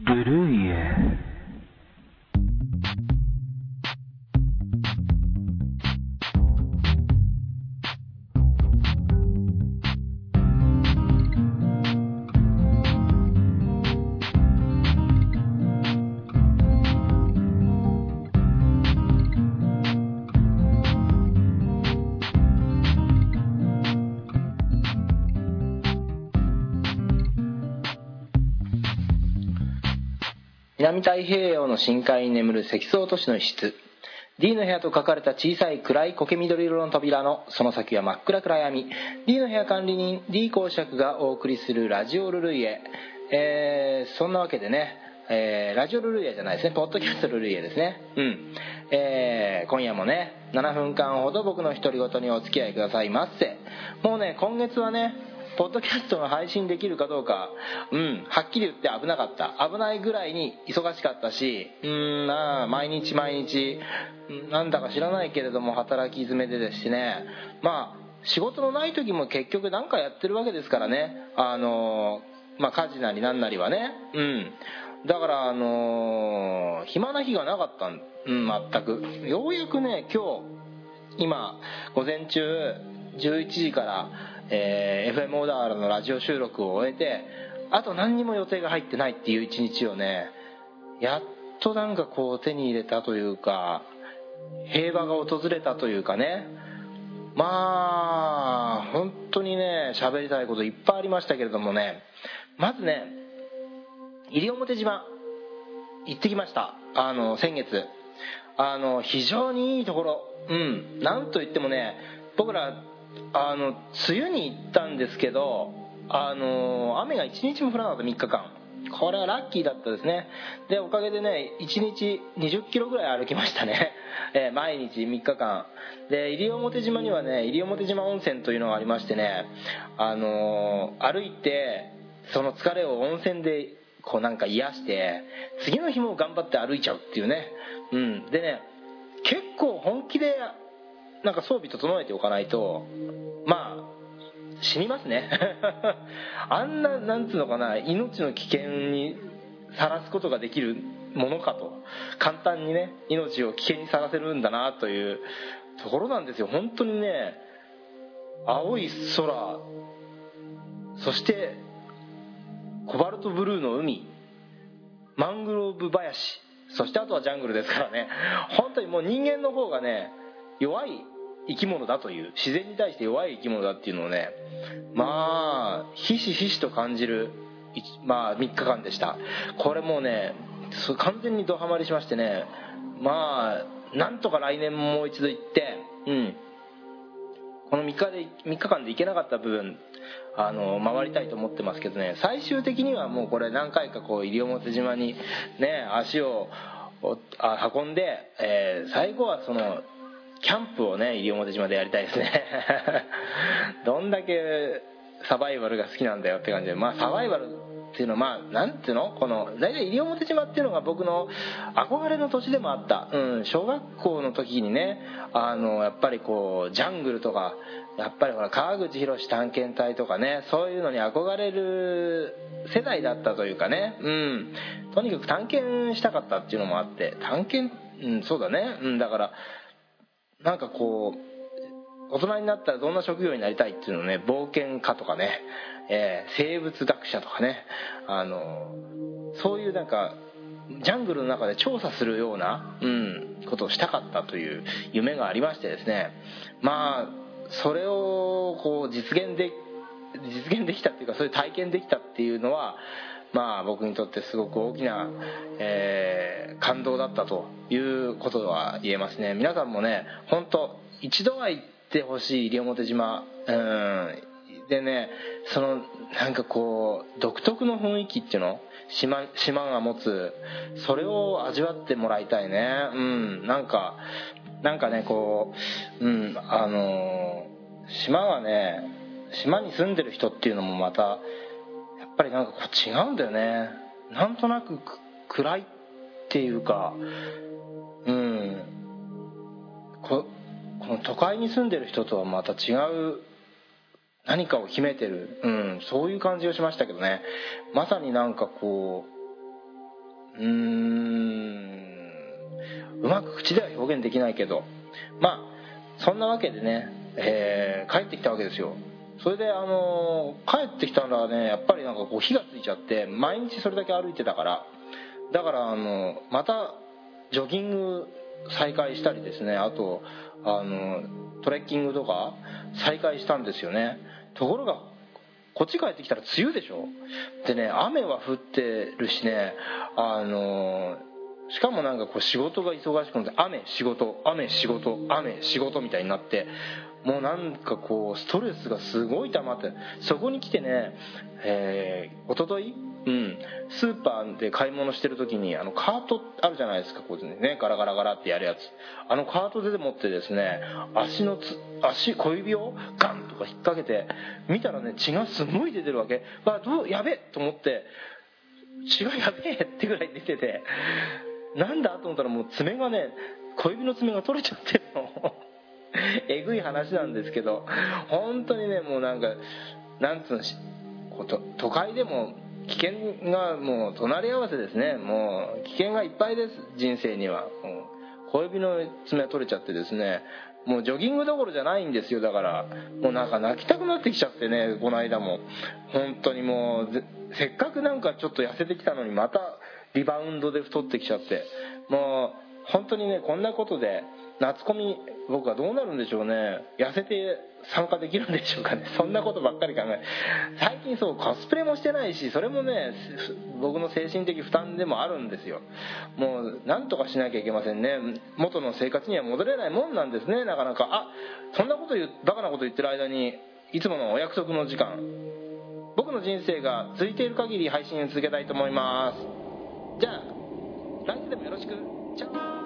[0.00, 0.24] ブ
[30.76, 33.74] 南太平洋の深海に眠る石層都市の一室。
[34.40, 38.90] D の部屋と書かれた小さい暗い苔緑色の扉のその先は真っ暗暗闇。
[39.24, 42.80] D の部屋管理人 D 公爵がお送りするラジオルルイエ。
[43.30, 44.96] えー、そんなわけでね、
[45.30, 46.74] えー、ラジオルルイエじゃないですね。
[46.74, 48.02] ポッドキャストルルイエですね。
[48.16, 48.54] うん。
[48.90, 53.58] えー、今夜もね7分間ほど僕の独り言にお付き合いくださいませ。
[54.02, 55.14] もうね今月はね
[55.56, 57.50] ポッドキャストが配信できるかどうか、
[57.92, 59.68] うん、はっきり言って危なかった。
[59.68, 63.78] 危ないぐらいに忙しかったし、うん、な毎日毎日、
[64.50, 67.24] なんだか知らないけれども働き詰めでですしね、
[67.62, 72.22] まあ、仕事のない時も結局何かやってるわけですからね、あの、
[72.58, 74.52] まあ、家事なりなんなりはね、うん。
[75.06, 79.28] だから、あの、暇な日がなかったん、うん、全く。
[79.28, 81.60] ようやくね、今日、今、
[81.94, 82.40] 午前中、
[83.18, 84.08] 11時から、
[84.50, 87.24] えー、FM オーダーのラジオ収録を終えて
[87.70, 90.26] あと何にも予定が入ってないっていう一日をね
[91.00, 91.22] やっ
[91.60, 93.82] となんかこう手に入れたというか
[94.72, 96.46] 平和が訪れたというかね。
[97.34, 102.02] まあ本当にね喋りたいこといっぱいありましたけれどもね。
[102.58, 103.04] まずね
[104.30, 105.04] 西表島
[106.06, 106.76] 行ってきました。
[106.94, 107.84] あの先月。
[108.56, 110.22] あの非常にいいところ。
[110.48, 111.00] うん。
[111.00, 111.96] なんといってもね
[112.36, 112.82] 僕ら
[113.32, 113.74] あの
[114.08, 115.72] 梅雨に行ったんですけど
[116.08, 118.64] あの雨が1日も降らなかった3日間。
[119.00, 120.26] これはラッキーだったですね。
[120.68, 123.92] でおかげでね1日20キロぐらい歩きましたね、
[124.34, 125.66] えー、毎日3日間。
[126.10, 129.46] で西表島にはね西表島温泉というのがありましてね
[129.96, 131.90] あのー、歩いて
[132.26, 133.68] その疲れを温泉で
[134.02, 135.22] こうなんか癒して
[135.60, 137.50] 次の日も頑張って歩いちゃうっていうね。
[137.92, 138.26] うん。
[138.26, 138.60] でね
[139.24, 140.36] 結構本気で
[141.24, 142.86] なんか装備整えておかないと
[143.46, 143.94] まあ
[144.60, 145.28] 死にますね。
[146.48, 149.16] あんななんつうのかな命の危険に
[149.76, 150.76] さらすことができる
[151.14, 151.72] ものかと
[152.18, 155.20] 簡単にね命を危険にさらせるんだなという
[155.82, 156.46] ところなんですよ。
[156.46, 157.34] 本当にね
[158.46, 159.58] 青い空
[160.98, 161.56] そして
[162.86, 164.06] コバルトブルーの海
[165.16, 166.18] マングローブ林
[166.70, 168.08] そしてあとはジャングルですからね。
[168.50, 170.10] 本当にもう人間の方がね
[170.60, 171.04] 弱い
[171.48, 174.30] 生き物だという自然に対して弱い生き物だっていうのをね
[174.94, 177.30] まあひしひしと感じる
[178.04, 179.16] まあ3日間でした。
[179.58, 180.34] これもうね
[180.98, 182.44] 完全にドハマりしましてね
[183.00, 183.58] ま
[183.92, 186.36] あなんとか来年もう一度行ってうん。
[187.70, 189.76] この3日で3日間で行けなかった部分
[190.36, 195.14] あの回りたいと思ってますけどね最終的にはもうこれ何回かこう西表島に
[195.58, 196.48] ね足を
[197.02, 198.02] 運んで、
[198.40, 199.82] えー、最後はその
[200.44, 202.44] キャンプをね西表島でやりたいですね。
[203.84, 204.82] どんだけ
[205.28, 207.48] サバイバルが好きなんだよって感じでまあサバイバル
[207.94, 209.16] っていうのはまあなんていうの？
[209.18, 211.28] この大体西表島っていうのが僕の
[211.74, 214.98] 憧れの土地でもあった、うん、小学校の時にね
[215.32, 217.54] あのやっぱりこうジャングルとか
[217.96, 222.34] やっぱりほら川口博探検隊とかねそういうのに憧れる
[222.74, 223.96] 世代だったというかね。
[224.00, 224.54] うん。
[224.94, 227.16] とにかく探検したかったっていうのもあって。
[227.20, 228.78] 探検うんそうだね。
[228.82, 229.32] うんだから
[230.44, 235.40] なんかこう大人になったらどんな職業になりたいっていうのをね冒険家とかね、
[235.90, 237.56] えー、生物学者とかね
[238.06, 238.74] あの
[239.42, 240.14] そういうなんか
[240.82, 246.10] ジャングルの中で調査するような、うん、ことをしたかったという夢がありましてですね。
[246.62, 247.24] まあ
[247.62, 249.50] それをこう実現で
[250.22, 252.76] 実現できたっていうかそういう体験できたっていうのは
[253.34, 255.10] まあ僕にとってすごく大きな、
[255.58, 259.34] えー、感動だったということは言えますね。
[259.34, 264.22] 皆さんもね本当一度は行ってほしい西表島うん
[264.68, 265.10] でね
[265.52, 265.82] その
[266.14, 270.32] なんかこう独特の雰囲気っていうの島島が持つ
[270.86, 272.90] それを味わってもらいたいね。
[272.94, 273.96] うんなんか
[274.62, 275.52] なんかねこ
[276.00, 277.46] ううんあの
[278.06, 278.94] 島がね
[279.42, 281.18] 島に住んでる人っていうのもまた
[282.16, 283.70] ぱりなんかこう違うんだよね。
[284.12, 284.78] なんとなく
[285.28, 285.64] 暗いっ
[286.28, 286.92] ていうか
[288.06, 288.62] うん。
[290.02, 290.26] こ
[290.80, 293.20] この都会に住んでる人とはまた違う
[294.26, 297.22] 何かを秘めてる、うん、そういう感じがしましたけどね。
[297.74, 299.04] まさになんかこ
[300.38, 301.74] うーん。
[303.02, 304.64] うまく口では表現できないけど。
[305.20, 305.54] まあ
[305.98, 308.76] そんなわけでね、えー帰ってきたわけですよ。
[309.22, 314.66] それであの帰ってきたのはねやっぱりなんかこう火がついちゃって毎日それだけ歩いてたから。
[315.32, 316.74] だからあのまた
[317.32, 318.06] ジョギング
[318.58, 320.02] 再開したりですねあと
[320.44, 321.02] あの
[321.42, 322.34] トレッキングとか
[322.84, 323.98] 再開したんですよね。
[324.34, 324.80] ところが
[325.54, 326.86] こっち帰ってきたら梅雨でしょ。
[327.46, 329.54] でね雨は降ってるしね
[329.96, 330.98] あの
[331.50, 336.46] しかもなんかこう仕事が忙しくなって雨仕事雨仕事雨仕事みたいになって
[337.04, 340.96] もうなんかこうストレスがすごい溜まってそこに来てね
[341.46, 342.74] えー、一昨日
[343.06, 343.38] うん、
[343.68, 348.58] スーパーで買い物してる時にあのカートあるじゃないですかこうねガラガラガラってやるやつ。
[349.08, 350.60] あのカートでもってですね
[350.94, 354.06] 足のつ足小指をガンとか引っ掛けて
[354.48, 356.22] 見たらね血がすごい出てるわけ。
[356.44, 357.84] わどうやべえと思って
[358.88, 360.62] 血がやべえってぐらい出てて
[361.56, 363.08] なんだと思ったらもう爪がね
[363.56, 365.34] 小指の爪が取れちゃってるの。
[366.28, 367.64] えぐい話なんですけど
[368.08, 369.28] 本当にねもうなんか
[370.00, 370.42] なんつうの
[371.16, 372.34] こと都会でも
[372.66, 374.96] 危険がもう隣り合わせですね。
[374.96, 377.46] もう危険がいっぱいです人生には。
[378.32, 380.22] 小指の爪が取れちゃってですね。
[380.66, 382.66] もうジョギングどころじゃないんですよだから。
[383.02, 385.40] もうなんか泣きたくなってきちゃってねこの間も。
[385.92, 387.04] 本当にもう
[387.34, 389.58] せっかくなんかちょっと痩せてきたのにまた
[389.94, 391.44] リバウンドで太ってきちゃって。
[391.88, 394.02] もう本当にねこんなことで
[394.40, 394.96] 夏コミ
[395.28, 396.34] 僕はどうなるんでしょうね。
[396.78, 397.38] 痩せて
[397.74, 398.84] 参加できるんでしょうかね。
[398.96, 400.02] そんなことばっかり考え
[400.58, 402.92] 最近そうコスプレもしてないしそれもね
[403.60, 405.60] 僕の精神的負担でもあるんですよ。
[406.16, 407.98] もうなんとかしなきゃいけませんね。
[408.36, 410.44] 元の生活には戻れないもんなんですね。
[410.44, 410.88] なかなか。
[410.90, 411.08] あ
[411.56, 413.34] そんなこと言うバカなこと言ってる間に
[413.72, 414.98] いつものお約束の時間。
[415.96, 419.43] 僕の人生が続いている限り配信を続けたいと思います。
[420.00, 420.34] じゃあ
[421.04, 421.86] 来週でもよろしく。
[422.16, 422.63] チャオ。